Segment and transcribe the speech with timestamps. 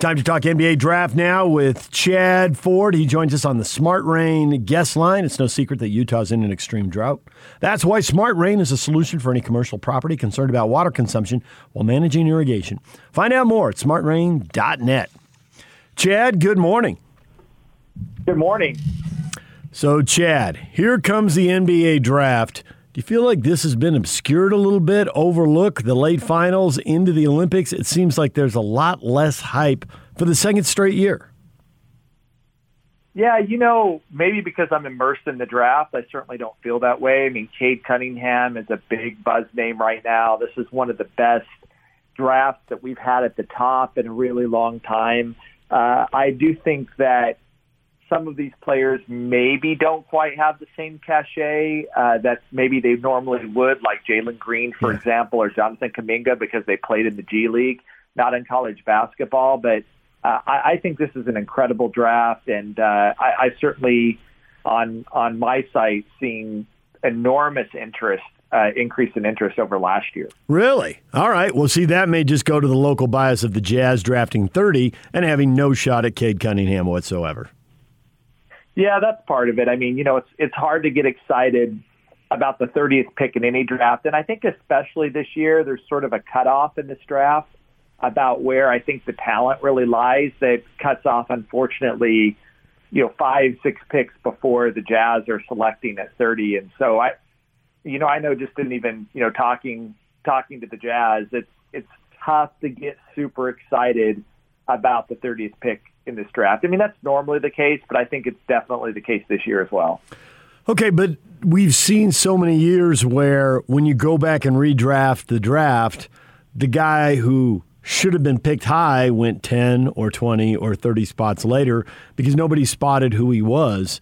[0.00, 2.94] Time to talk NBA draft now with Chad Ford.
[2.94, 5.24] He joins us on the Smart Rain guest line.
[5.24, 7.20] It's no secret that Utah's in an extreme drought.
[7.58, 11.42] That's why Smart Rain is a solution for any commercial property concerned about water consumption
[11.72, 12.78] while managing irrigation.
[13.10, 15.10] Find out more at smartrain.net.
[15.96, 17.00] Chad, good morning.
[18.24, 18.76] Good morning.
[19.72, 22.62] So, Chad, here comes the NBA draft.
[22.98, 27.12] You feel like this has been obscured a little bit, overlooked the late finals into
[27.12, 27.72] the Olympics?
[27.72, 29.84] It seems like there's a lot less hype
[30.16, 31.30] for the second straight year.
[33.14, 37.00] Yeah, you know, maybe because I'm immersed in the draft, I certainly don't feel that
[37.00, 37.26] way.
[37.26, 40.36] I mean, Cade Cunningham is a big buzz name right now.
[40.36, 41.46] This is one of the best
[42.16, 45.36] drafts that we've had at the top in a really long time.
[45.70, 47.38] Uh, I do think that
[48.08, 52.94] some of these players maybe don't quite have the same cachet uh, that maybe they
[52.94, 54.98] normally would, like Jalen Green, for yeah.
[54.98, 57.80] example, or Jonathan Kuminga, because they played in the G League,
[58.16, 59.58] not in college basketball.
[59.58, 59.84] But
[60.24, 64.18] uh, I, I think this is an incredible draft, and uh, I, I certainly
[64.64, 66.66] on on my site seeing
[67.04, 70.28] enormous interest uh, increase in interest over last year.
[70.48, 71.00] Really?
[71.12, 71.54] All right.
[71.54, 74.92] Well, see, that may just go to the local bias of the Jazz drafting 30
[75.12, 77.50] and having no shot at Cade Cunningham whatsoever.
[78.78, 79.68] Yeah, that's part of it.
[79.68, 81.82] I mean, you know, it's it's hard to get excited
[82.30, 86.04] about the 30th pick in any draft, and I think especially this year, there's sort
[86.04, 87.48] of a cutoff in this draft
[87.98, 90.30] about where I think the talent really lies.
[90.38, 92.36] That cuts off, unfortunately,
[92.92, 97.14] you know, five, six picks before the Jazz are selecting at 30, and so I,
[97.82, 101.50] you know, I know just in even you know talking talking to the Jazz, it's
[101.72, 101.90] it's
[102.24, 104.22] tough to get super excited
[104.68, 106.64] about the 30th pick in this draft.
[106.64, 109.62] I mean, that's normally the case, but I think it's definitely the case this year
[109.62, 110.00] as well.
[110.68, 115.40] Okay, but we've seen so many years where when you go back and redraft the
[115.40, 116.08] draft,
[116.54, 121.44] the guy who should have been picked high went 10 or 20 or 30 spots
[121.44, 124.00] later because nobody spotted who he was.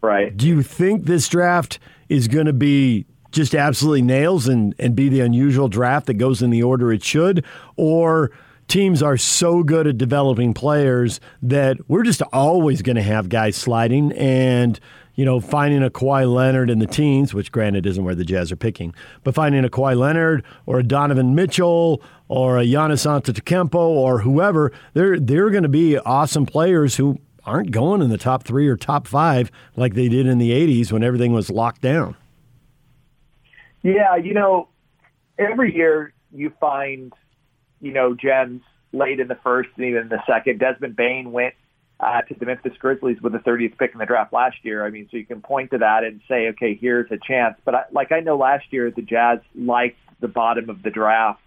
[0.00, 0.34] Right.
[0.34, 1.78] Do you think this draft
[2.08, 6.40] is going to be just absolutely nails and, and be the unusual draft that goes
[6.40, 7.44] in the order it should?
[7.76, 8.30] Or
[8.68, 13.56] teams are so good at developing players that we're just always going to have guys
[13.56, 14.78] sliding and
[15.18, 18.52] you know, finding a Kawhi Leonard in the teens, which granted isn't where the Jazz
[18.52, 23.74] are picking, but finding a Kawhi Leonard or a Donovan Mitchell or a Giannis Antetokounmpo
[23.74, 28.44] or whoever, they're they're going to be awesome players who aren't going in the top
[28.44, 32.14] three or top five like they did in the '80s when everything was locked down.
[33.82, 34.68] Yeah, you know,
[35.36, 37.12] every year you find
[37.80, 38.62] you know, gems
[38.92, 40.58] late in the first and even in the second.
[40.58, 41.54] Desmond Bane went
[42.00, 44.84] uh, to the Memphis Grizzlies with the 30th pick in the draft last year.
[44.84, 47.56] I mean, so you can point to that and say, okay, here's a chance.
[47.64, 51.40] But I, like I know last year, the Jazz liked the bottom of the draft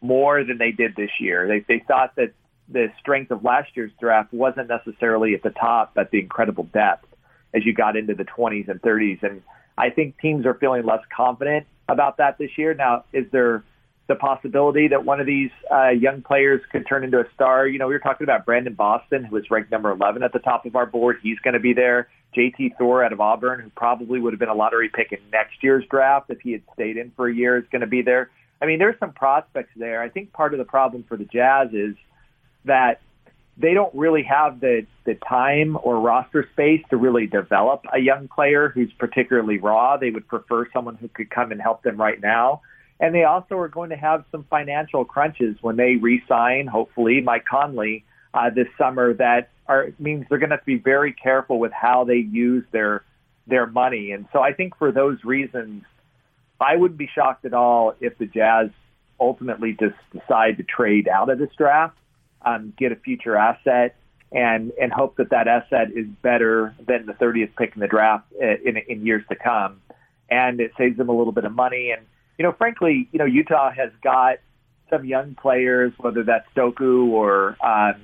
[0.00, 1.48] more than they did this year.
[1.48, 2.32] They they thought that
[2.68, 7.06] the strength of last year's draft wasn't necessarily at the top, but the incredible depth
[7.54, 9.22] as you got into the 20s and 30s.
[9.22, 9.42] And
[9.78, 12.74] I think teams are feeling less confident about that this year.
[12.74, 13.64] Now, is there
[14.06, 17.66] the possibility that one of these uh, young players could turn into a star.
[17.66, 20.40] You know, we were talking about Brandon Boston, who was ranked number 11 at the
[20.40, 21.18] top of our board.
[21.22, 22.08] He's going to be there.
[22.36, 25.62] JT Thor out of Auburn, who probably would have been a lottery pick in next
[25.62, 28.30] year's draft if he had stayed in for a year, is going to be there.
[28.60, 30.02] I mean, there's some prospects there.
[30.02, 31.94] I think part of the problem for the Jazz is
[32.64, 33.00] that
[33.56, 38.28] they don't really have the, the time or roster space to really develop a young
[38.28, 39.96] player who's particularly raw.
[39.96, 42.62] They would prefer someone who could come and help them right now.
[43.04, 47.44] And they also are going to have some financial crunches when they re-sign, hopefully, Mike
[47.44, 49.12] Conley uh, this summer.
[49.12, 52.64] That are means they're going to have to be very careful with how they use
[52.72, 53.04] their
[53.46, 54.12] their money.
[54.12, 55.84] And so I think for those reasons,
[56.58, 58.70] I wouldn't be shocked at all if the Jazz
[59.20, 61.98] ultimately just decide to trade out of this draft,
[62.40, 63.96] um, get a future asset,
[64.32, 68.24] and and hope that that asset is better than the 30th pick in the draft
[68.42, 69.82] uh, in, in years to come,
[70.30, 72.06] and it saves them a little bit of money and
[72.38, 74.38] you know, frankly, you know, Utah has got
[74.90, 78.00] some young players, whether that's Doku or um,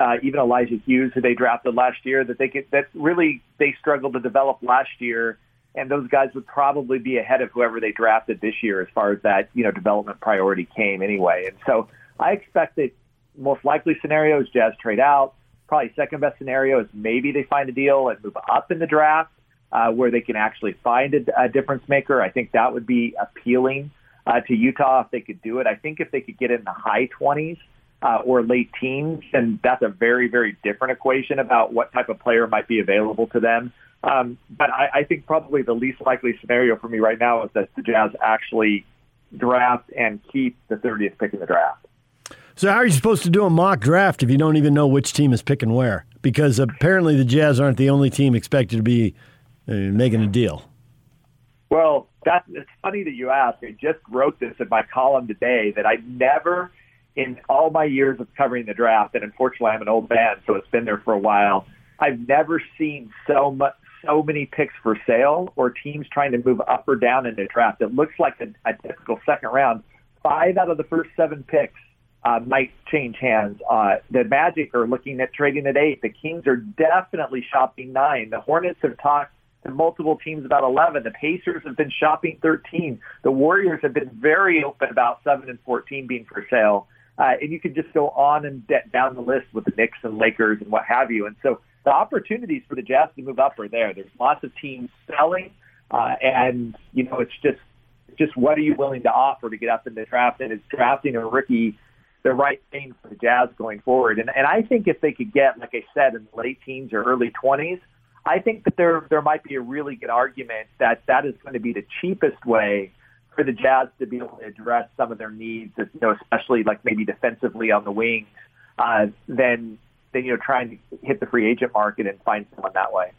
[0.00, 3.74] uh, even Elijah Hughes, who they drafted last year, that they could that really they
[3.78, 5.38] struggled to develop last year,
[5.74, 9.12] and those guys would probably be ahead of whoever they drafted this year as far
[9.12, 11.46] as that you know development priority came anyway.
[11.48, 11.88] And so
[12.18, 12.90] I expect that
[13.36, 15.34] most likely scenario is Jazz trade out.
[15.68, 18.86] Probably second best scenario is maybe they find a deal and move up in the
[18.86, 19.30] draft
[19.72, 22.22] uh, where they can actually find a, a difference maker.
[22.22, 23.90] I think that would be appealing
[24.26, 25.66] uh, to Utah if they could do it.
[25.66, 27.58] I think if they could get in the high 20s
[28.02, 32.18] uh, or late teens, then that's a very, very different equation about what type of
[32.18, 33.72] player might be available to them.
[34.04, 37.50] Um, but I, I think probably the least likely scenario for me right now is
[37.54, 38.86] that the Jazz actually
[39.36, 41.86] draft and keep the 30th pick in the draft.
[42.54, 44.86] So how are you supposed to do a mock draft if you don't even know
[44.86, 46.06] which team is picking where?
[46.22, 49.14] Because apparently the Jazz aren't the only team expected to be
[49.68, 50.64] making a deal.
[51.70, 53.58] Well, that's it's funny that you ask.
[53.62, 56.70] I just wrote this in my column today that I never,
[57.14, 60.54] in all my years of covering the draft, and unfortunately I'm an old man, so
[60.54, 61.66] it's been there for a while.
[61.98, 63.74] I've never seen so much,
[64.04, 67.46] so many picks for sale or teams trying to move up or down in the
[67.52, 67.82] draft.
[67.82, 69.82] It looks like a, a typical second round.
[70.22, 71.80] Five out of the first seven picks
[72.24, 73.60] uh, might change hands.
[73.68, 76.02] Uh, the Magic are looking at trading at eight.
[76.02, 78.30] The Kings are definitely shopping nine.
[78.30, 79.32] The Hornets have talked
[79.64, 81.02] to multiple teams about 11.
[81.02, 83.00] The Pacers have been shopping 13.
[83.22, 86.86] The Warriors have been very open about 7 and 14 being for sale.
[87.18, 88.62] Uh, and you could just go on and
[88.92, 91.26] down the list with the Knicks and Lakers and what have you.
[91.26, 93.92] And so the opportunities for the Jazz to move up are there.
[93.92, 95.52] There's lots of teams selling,
[95.90, 97.58] uh, and you know it's just
[98.18, 100.40] just what are you willing to offer to get up in the draft?
[100.40, 101.78] And is drafting a rookie
[102.24, 104.18] the right thing for the Jazz going forward?
[104.18, 106.92] And and I think if they could get, like I said, in the late teens
[106.92, 107.78] or early twenties,
[108.28, 111.54] I think that there there might be a really good argument that that is going
[111.54, 112.92] to be the cheapest way
[113.34, 116.62] for the Jazz to be able to address some of their needs, you know, especially
[116.62, 118.26] like maybe defensively on the wings,
[118.78, 119.78] uh, than
[120.12, 123.12] than you know trying to hit the free agent market and find someone that way.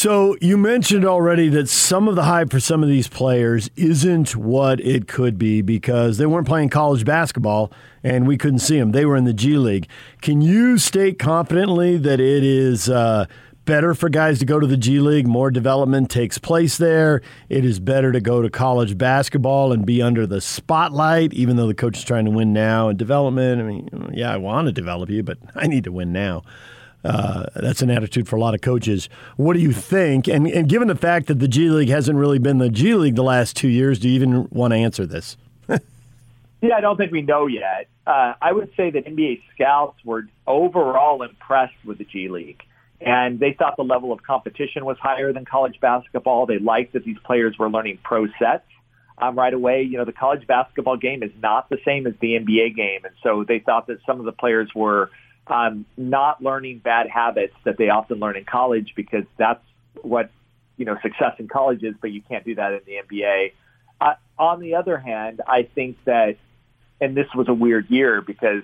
[0.00, 4.34] So you mentioned already that some of the hype for some of these players isn't
[4.34, 7.70] what it could be because they weren't playing college basketball
[8.02, 8.92] and we couldn't see them.
[8.92, 9.88] They were in the G League.
[10.22, 13.26] Can you state confidently that it is uh,
[13.66, 15.26] better for guys to go to the G League?
[15.26, 17.20] More development takes place there.
[17.50, 21.66] It is better to go to college basketball and be under the spotlight, even though
[21.66, 23.60] the coach is trying to win now and development.
[23.60, 26.42] I mean, yeah, I want to develop you, but I need to win now.
[27.04, 29.08] Uh, that's an attitude for a lot of coaches.
[29.36, 30.28] What do you think?
[30.28, 33.14] And, and given the fact that the G League hasn't really been the G League
[33.14, 35.36] the last two years, do you even want to answer this?
[35.68, 37.88] yeah, I don't think we know yet.
[38.06, 42.62] Uh, I would say that NBA scouts were overall impressed with the G League.
[43.00, 46.44] And they thought the level of competition was higher than college basketball.
[46.44, 48.66] They liked that these players were learning pro sets
[49.16, 49.82] um, right away.
[49.82, 53.04] You know, the college basketball game is not the same as the NBA game.
[53.04, 55.10] And so they thought that some of the players were
[55.50, 59.64] um, not learning bad habits that they often learn in college because that's
[60.02, 60.30] what
[60.76, 63.52] you know success in college is, but you can't do that in the NBA.
[64.00, 66.36] Uh, on the other hand, I think that,
[67.00, 68.62] and this was a weird year because,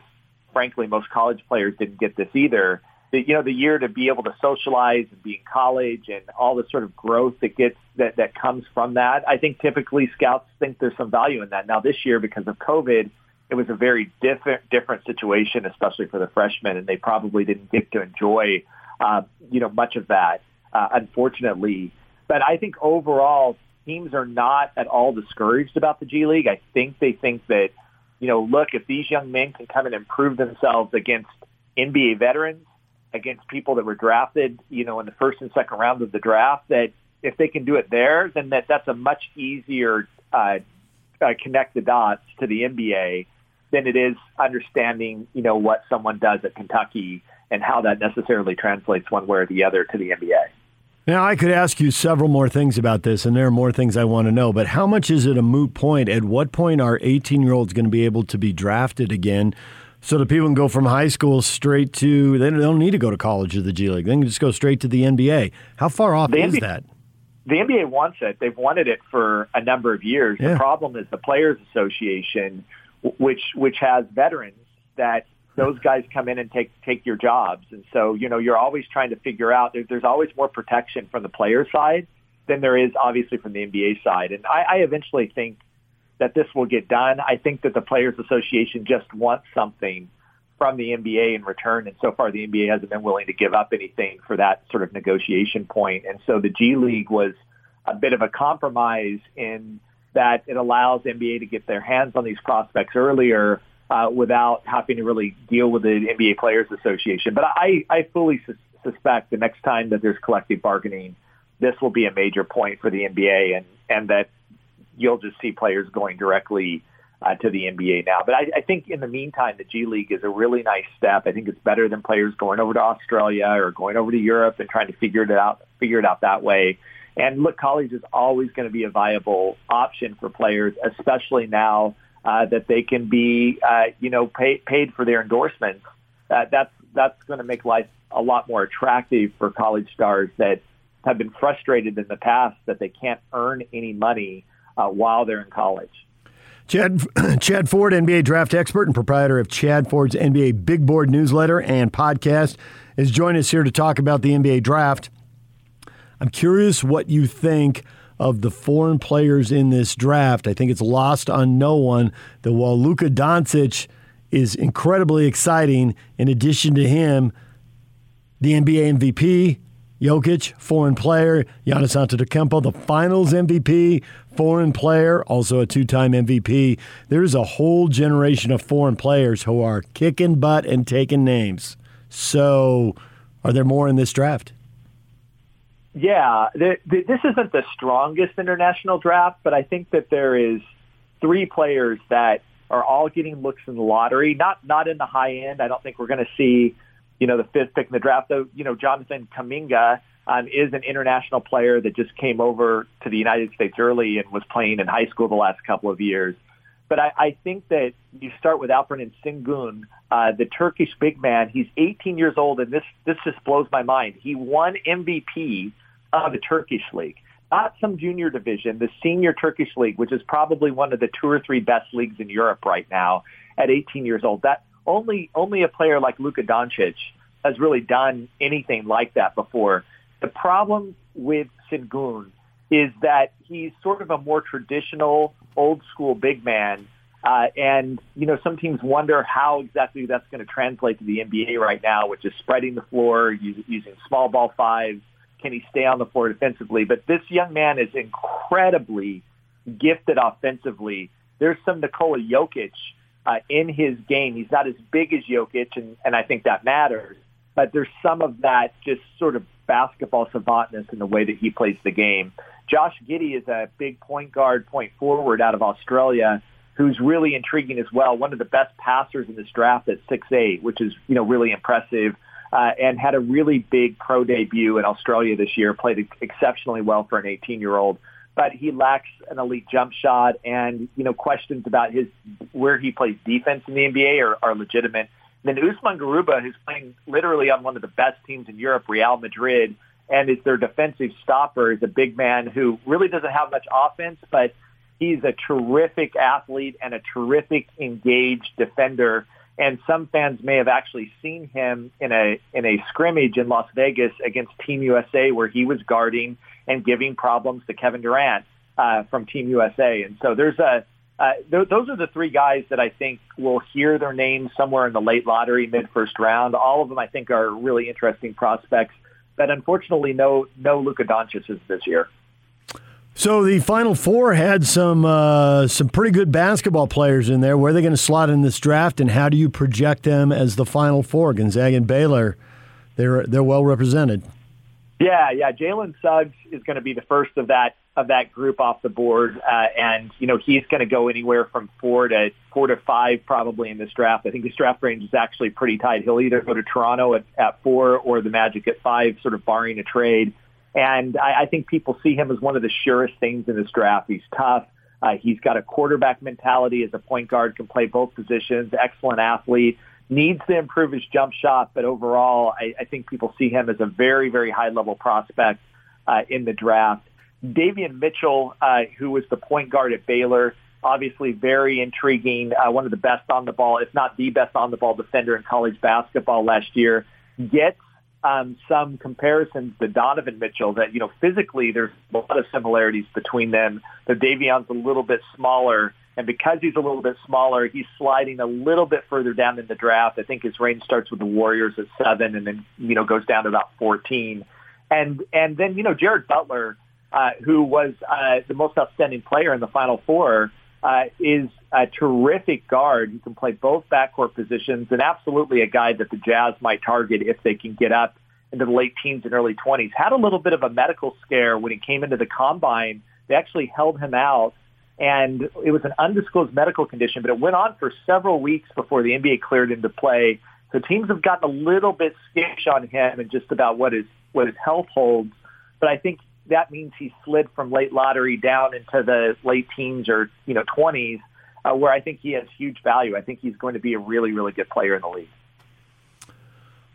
[0.53, 2.81] frankly, most college players didn't get this either.
[3.13, 6.23] The, you know, the year to be able to socialize and be in college and
[6.39, 9.29] all the sort of growth that gets that that comes from that.
[9.29, 11.67] I think typically scouts think there's some value in that.
[11.67, 13.11] Now this year, because of COVID,
[13.49, 17.71] it was a very different different situation, especially for the freshmen, and they probably didn't
[17.71, 18.65] get to enjoy
[19.01, 21.93] uh, you know much of that, uh, unfortunately.
[22.29, 26.49] But I think overall, teams are not at all discouraged about the G League.
[26.49, 27.71] I think they think that
[28.19, 31.29] you know, look, if these young men can come and improve themselves against
[31.77, 32.65] NBA veterans,
[33.13, 36.19] against people that were drafted, you know, in the first and second round of the
[36.19, 40.59] draft, that if they can do it there, then that that's a much easier uh,
[41.21, 43.27] uh, connect the dots to the NBA
[43.71, 48.55] than it is understanding, you know, what someone does at Kentucky and how that necessarily
[48.55, 50.47] translates one way or the other to the NBA.
[51.07, 53.97] Now, I could ask you several more things about this, and there are more things
[53.97, 56.09] I want to know, but how much is it a moot point?
[56.09, 59.55] At what point are 18 year olds going to be able to be drafted again
[60.01, 63.11] so that people can go from high school straight to, they don't need to go
[63.11, 64.07] to college or the G League.
[64.07, 65.53] They can just go straight to the NBA.
[65.77, 66.85] How far off the is NBA, that?
[67.47, 68.39] The NBA wants it.
[68.41, 70.39] They've wanted it for a number of years.
[70.41, 70.55] Yeah.
[70.55, 72.65] The problem is the Players Association
[73.03, 74.57] which which has veterans
[74.97, 75.27] that
[75.57, 77.67] those guys come in and take take your jobs.
[77.71, 81.09] And so, you know, you're always trying to figure out there, there's always more protection
[81.11, 82.07] from the player side
[82.47, 84.33] than there is obviously from the NBA side.
[84.33, 85.59] And I, I eventually think
[86.19, 87.21] that this will get done.
[87.21, 90.09] I think that the Players Association just wants something
[90.59, 91.87] from the NBA in return.
[91.87, 94.83] And so far the NBA hasn't been willing to give up anything for that sort
[94.83, 96.05] of negotiation point.
[96.09, 97.33] And so the G League was
[97.85, 99.81] a bit of a compromise in
[100.17, 104.97] that it allows NBA to get their hands on these prospects earlier uh, without having
[104.97, 107.35] to really deal with the NBA Players Association.
[107.35, 111.17] But I, I fully sus- suspect the next time that there's collective bargaining,
[111.61, 114.31] this will be a major point for the NBA, and and that
[114.97, 116.83] you'll just see players going directly
[117.23, 118.23] uh, to the NBA now.
[118.25, 121.27] But I, I think in the meantime, the G League is a really nice step.
[121.27, 124.61] I think it's better than players going over to Australia or going over to Europe
[124.61, 126.79] and trying to figure it out, figure it out that way.
[127.17, 131.97] And look, college is always going to be a viable option for players, especially now
[132.25, 135.85] uh, that they can be, uh, you know, pay, paid for their endorsements.
[136.29, 140.63] Uh, that's that's going to make life a lot more attractive for college stars that
[141.05, 144.45] have been frustrated in the past that they can't earn any money
[144.77, 145.91] uh, while they're in college.
[146.67, 147.01] Chad,
[147.41, 151.93] Chad Ford, NBA draft expert and proprietor of Chad Ford's NBA Big Board newsletter and
[151.93, 152.57] podcast,
[152.97, 155.11] is joining us here to talk about the NBA draft.
[156.21, 157.85] I'm curious what you think
[158.19, 160.47] of the foreign players in this draft.
[160.47, 163.87] I think it's lost on no one that while Luka Doncic
[164.31, 167.33] is incredibly exciting, in addition to him,
[168.41, 169.59] the NBA MVP,
[170.01, 174.03] Jokic, foreign player, Giannis Antetokounmpo, the Finals MVP,
[174.37, 176.79] foreign player, also a two-time MVP.
[177.09, 181.77] There's a whole generation of foreign players who are kicking butt and taking names.
[182.11, 182.95] So,
[183.43, 184.53] are there more in this draft?
[185.99, 190.61] Yeah, the, the, this isn't the strongest international draft, but I think that there is
[191.23, 194.35] three players that are all getting looks in the lottery.
[194.35, 195.63] Not not in the high end.
[195.63, 196.77] I don't think we're going to see,
[197.19, 198.29] you know, the fifth pick in the draft.
[198.29, 203.09] Though, you know, Jonathan Kuminga um, is an international player that just came over to
[203.09, 206.37] the United States early and was playing in high school the last couple of years.
[206.91, 211.49] But I, I think that you start with Alperen Sengun, uh, the Turkish big man.
[211.49, 214.17] He's 18 years old, and this this just blows my mind.
[214.21, 215.73] He won MVP
[216.13, 217.17] of the Turkish league,
[217.51, 221.29] not some junior division, the senior Turkish league, which is probably one of the two
[221.29, 223.25] or three best leagues in Europe right now.
[223.59, 226.95] At 18 years old, that only only a player like Luka Doncic
[227.45, 229.85] has really done anything like that before.
[230.21, 232.31] The problem with Sengun
[232.71, 236.89] is that he's sort of a more traditional, old school big man.
[237.23, 241.19] Uh, and, you know, some teams wonder how exactly that's going to translate to the
[241.19, 245.03] NBA right now, which is spreading the floor, using small ball fives,
[245.47, 246.83] can he stay on the floor defensively?
[246.83, 249.23] But this young man is incredibly
[249.79, 251.09] gifted offensively.
[251.39, 252.73] There's some Nikola Jokic
[253.25, 254.35] uh, in his game.
[254.35, 257.17] He's not as big as Jokic, and, and I think that matters.
[257.55, 261.51] But there's some of that just sort of basketball savantness in the way that he
[261.51, 262.33] plays the game.
[262.69, 266.43] Josh Giddey is a big point guard, point forward out of Australia
[266.75, 268.19] who's really intriguing as well.
[268.19, 271.23] One of the best passers in this draft at six eight, which is, you know,
[271.23, 272.17] really impressive
[272.53, 277.05] uh, and had a really big pro debut in Australia this year, played exceptionally well
[277.05, 277.99] for an 18-year-old.
[278.35, 282.07] But he lacks an elite jump shot, and you know questions about his
[282.53, 285.09] where he plays defense in the NBA are, are legitimate.
[285.45, 288.85] And then Usman Garuba, who's playing literally on one of the best teams in Europe,
[288.89, 289.77] Real Madrid,
[290.09, 294.19] and is their defensive stopper, is a big man who really doesn't have much offense,
[294.31, 294.55] but
[294.99, 299.27] he's a terrific athlete and a terrific engaged defender
[299.59, 303.69] and some fans may have actually seen him in a in a scrimmage in Las
[303.75, 306.37] Vegas against Team USA where he was guarding
[306.67, 308.45] and giving problems to Kevin Durant
[308.77, 310.03] uh, from Team USA.
[310.03, 310.85] And so there's a
[311.19, 314.87] uh, th- those are the three guys that I think will hear their names somewhere
[314.87, 316.55] in the late lottery, mid first round.
[316.55, 318.95] All of them I think are really interesting prospects,
[319.37, 322.09] but unfortunately no no Luka Doncic this year.
[323.19, 327.57] So the Final Four had some uh, some pretty good basketball players in there.
[327.57, 330.31] Where are they going to slot in this draft, and how do you project them
[330.33, 331.33] as the Final Four?
[331.33, 332.37] Gonzaga and Baylor,
[332.97, 334.23] they're they're well represented.
[335.01, 335.51] Yeah, yeah.
[335.53, 338.91] Jalen Suggs is going to be the first of that of that group off the
[338.91, 342.77] board, uh, and you know he's going to go anywhere from four to four to
[342.77, 344.27] five probably in this draft.
[344.27, 346.03] I think this draft range is actually pretty tight.
[346.03, 349.43] He'll either go to Toronto at, at four or the Magic at five, sort of
[349.47, 350.35] barring a trade.
[350.77, 353.71] And I, I think people see him as one of the surest things in this
[353.73, 354.09] draft.
[354.09, 354.67] He's tough.
[355.03, 359.19] Uh, he's got a quarterback mentality as a point guard, can play both positions, excellent
[359.19, 359.79] athlete,
[360.09, 363.77] needs to improve his jump shot, but overall, I, I think people see him as
[363.81, 365.61] a very, very high level prospect
[366.07, 367.07] uh, in the draft.
[367.45, 372.85] Davion Mitchell, uh, who was the point guard at Baylor, obviously very intriguing, uh, one
[372.85, 375.43] of the best on the ball, if not the best on the ball defender in
[375.43, 377.05] college basketball last year,
[377.39, 377.79] gets
[378.27, 383.05] um, some comparisons to Donovan Mitchell that, you know, physically there's a lot of similarities
[383.15, 383.83] between them.
[384.07, 388.41] The Davion's a little bit smaller, and because he's a little bit smaller, he's sliding
[388.41, 390.19] a little bit further down in the draft.
[390.19, 393.25] I think his range starts with the Warriors at seven and then, you know, goes
[393.27, 394.45] down to about 14.
[394.91, 396.77] And, and then, you know, Jared Butler,
[397.13, 400.51] uh, who was uh, the most outstanding player in the Final Four,
[400.87, 405.93] uh, is a terrific guard He can play both backcourt positions and absolutely a guy
[405.95, 408.17] that the Jazz might target if they can get up
[408.53, 409.91] into the late teens and early 20s.
[409.97, 413.03] Had a little bit of a medical scare when he came into the combine.
[413.27, 414.55] They actually held him out,
[414.97, 419.03] and it was an undisclosed medical condition, but it went on for several weeks before
[419.03, 420.39] the NBA cleared him to play.
[420.71, 424.05] So teams have gotten a little bit skittish on him and just about what his
[424.31, 425.33] what his health holds.
[425.81, 430.09] But I think that means he slid from late lottery down into the late teens
[430.09, 431.21] or you know 20s,
[431.65, 433.17] uh, where I think he has huge value.
[433.17, 435.29] I think he's going to be a really really good player in the league.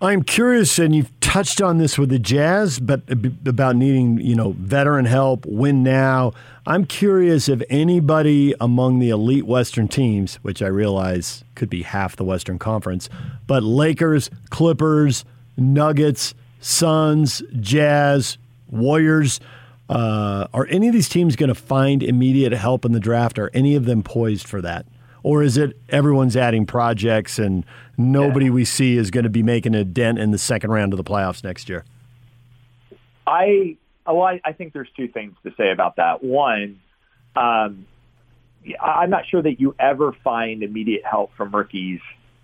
[0.04, 3.04] I'm curious, and you've touched on this with the Jazz, but
[3.46, 6.34] about needing, you know, veteran help, win now.
[6.66, 12.16] I'm curious if anybody among the elite Western teams, which I realize could be half
[12.16, 13.10] the Western Conference,
[13.46, 15.24] but Lakers, Clippers,
[15.56, 18.40] Nuggets, Suns, Jazz,
[18.72, 19.40] Warriors,
[19.90, 23.38] uh, are any of these teams going to find immediate help in the draft?
[23.38, 24.86] Are any of them poised for that?
[25.24, 27.66] Or is it everyone's adding projects and
[27.98, 28.52] nobody yeah.
[28.52, 31.04] we see is going to be making a dent in the second round of the
[31.04, 31.86] playoffs next year?
[33.28, 36.24] I well, I, I think there's two things to say about that.
[36.24, 36.80] One,
[37.36, 37.86] um,
[38.82, 42.00] I'm not sure that you ever find immediate help from rookies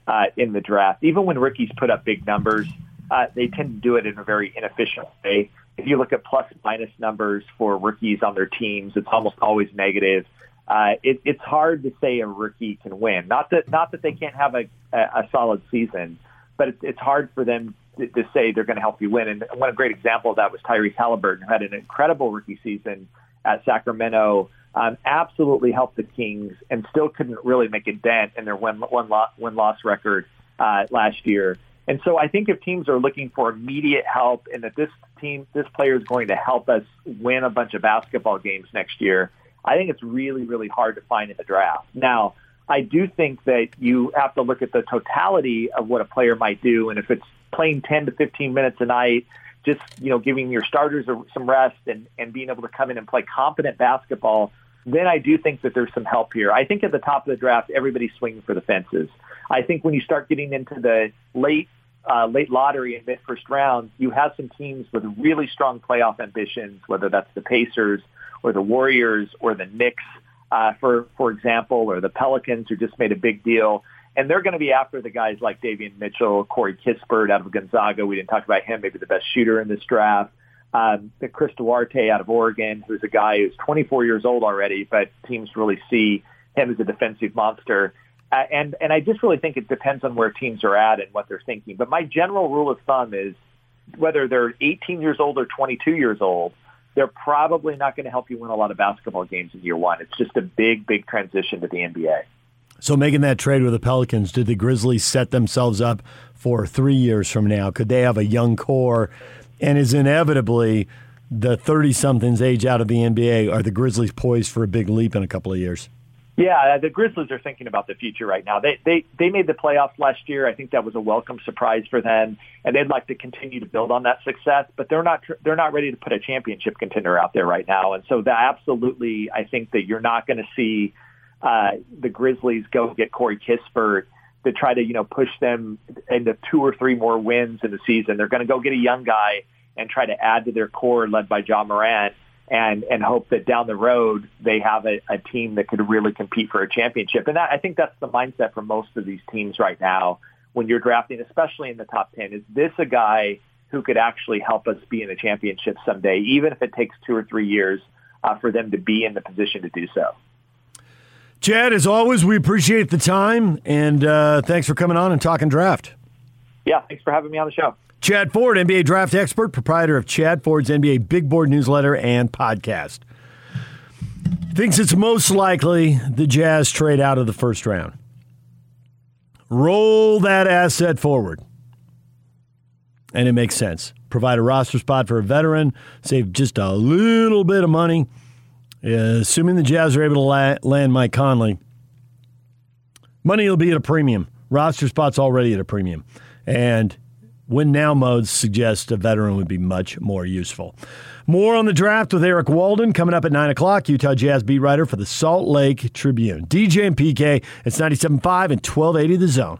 [0.07, 1.03] uh, in the draft.
[1.03, 2.67] Even when rookies put up big numbers,
[3.09, 5.49] uh, they tend to do it in a very inefficient way.
[5.77, 9.69] If you look at plus minus numbers for rookies on their teams, it's almost always
[9.73, 10.25] negative.
[10.67, 13.27] Uh, it, it's hard to say a rookie can win.
[13.27, 16.19] Not that not that they can't have a, a, solid season,
[16.57, 19.29] but it's, it's hard for them to, to say they're going to help you win.
[19.29, 23.07] And one great example of that was Tyrese Halliburton, who had an incredible rookie season
[23.45, 24.49] at Sacramento.
[24.75, 28.83] Um, absolutely helped the Kings, and still couldn't really make a dent in their win
[28.91, 30.25] win, win loss record
[30.59, 31.57] uh, last year.
[31.87, 34.89] And so I think if teams are looking for immediate help and that this
[35.21, 38.99] team, this player is going to help us win a bunch of basketball games next
[38.99, 39.31] year,
[39.63, 41.87] I think it's really, really hard to find in the draft.
[41.93, 42.33] Now,
[42.67, 46.35] I do think that you have to look at the totality of what a player
[46.35, 46.89] might do.
[46.89, 49.25] And if it's playing 10 to 15 minutes a night,
[49.65, 52.97] just, you know, giving your starters some rest and, and being able to come in
[52.97, 54.51] and play competent basketball,
[54.85, 56.51] then I do think that there's some help here.
[56.51, 59.09] I think at the top of the draft, everybody's swinging for the fences.
[59.49, 61.69] I think when you start getting into the late
[62.09, 66.19] uh, late lottery and mid first round, you have some teams with really strong playoff
[66.19, 68.01] ambitions, whether that's the Pacers
[68.43, 70.03] or the Warriors or the Knicks,
[70.51, 73.83] uh, for for example, or the Pelicans, who just made a big deal.
[74.15, 77.51] And they're going to be after the guys like Davion Mitchell, Corey Kispert out of
[77.51, 78.05] Gonzaga.
[78.05, 80.31] We didn't talk about him, maybe the best shooter in this draft.
[80.73, 84.83] Um, the Chris Duarte out of Oregon, who's a guy who's 24 years old already,
[84.89, 86.23] but teams really see
[86.55, 87.93] him as a defensive monster.
[88.31, 91.13] Uh, and and I just really think it depends on where teams are at and
[91.13, 91.75] what they're thinking.
[91.75, 93.35] But my general rule of thumb is
[93.97, 96.53] whether they're 18 years old or 22 years old,
[96.95, 99.77] they're probably not going to help you win a lot of basketball games in year
[99.77, 100.01] one.
[100.01, 102.23] It's just a big, big transition to the NBA.
[102.79, 106.95] So making that trade with the Pelicans, did the Grizzlies set themselves up for three
[106.95, 107.71] years from now?
[107.71, 109.09] Could they have a young core?
[109.59, 110.87] And is inevitably
[111.31, 113.51] the 30 somethings age out of the NBA?
[113.51, 115.89] Are the Grizzlies poised for a big leap in a couple of years?
[116.37, 118.59] Yeah, uh, the Grizzlies are thinking about the future right now.
[118.59, 120.47] They they they made the playoffs last year.
[120.47, 123.65] I think that was a welcome surprise for them, and they'd like to continue to
[123.65, 124.65] build on that success.
[124.75, 127.93] But they're not they're not ready to put a championship contender out there right now.
[127.93, 130.93] And so that absolutely, I think that you're not going to see
[131.41, 134.03] uh, the Grizzlies go get Corey Kispert
[134.45, 137.79] to try to you know push them into two or three more wins in the
[137.87, 138.17] season.
[138.17, 139.41] They're going to go get a young guy
[139.75, 142.13] and try to add to their core led by Ja Morant
[142.47, 146.13] and and hope that down the road they have a, a team that could really
[146.13, 147.27] compete for a championship.
[147.27, 150.19] And that, I think that's the mindset for most of these teams right now
[150.53, 152.33] when you're drafting, especially in the top ten.
[152.33, 156.53] Is this a guy who could actually help us be in a championship someday, even
[156.53, 157.81] if it takes two or three years
[158.23, 160.15] uh, for them to be in the position to do so?
[161.41, 165.49] Chad, as always, we appreciate the time and uh, thanks for coming on and talking
[165.49, 165.93] draft.
[166.65, 167.75] Yeah, thanks for having me on the show.
[168.01, 172.99] Chad Ford, NBA draft expert, proprietor of Chad Ford's NBA Big Board newsletter and podcast.
[174.53, 177.97] Thinks it's most likely the Jazz trade out of the first round.
[179.49, 181.41] Roll that asset forward.
[183.13, 183.93] And it makes sense.
[184.09, 188.07] Provide a roster spot for a veteran, save just a little bit of money.
[188.83, 191.57] Assuming the Jazz are able to la- land Mike Conley,
[193.23, 194.27] money will be at a premium.
[194.49, 196.05] Roster spots already at a premium.
[196.45, 196.95] And
[197.49, 200.75] Win now modes suggest a veteran would be much more useful.
[201.27, 204.59] More on the draft with Eric Walden coming up at 9 o'clock, Utah Jazz beat
[204.59, 206.45] writer for the Salt Lake Tribune.
[206.47, 209.59] DJ and PK, it's 97.5 and 1280 the zone.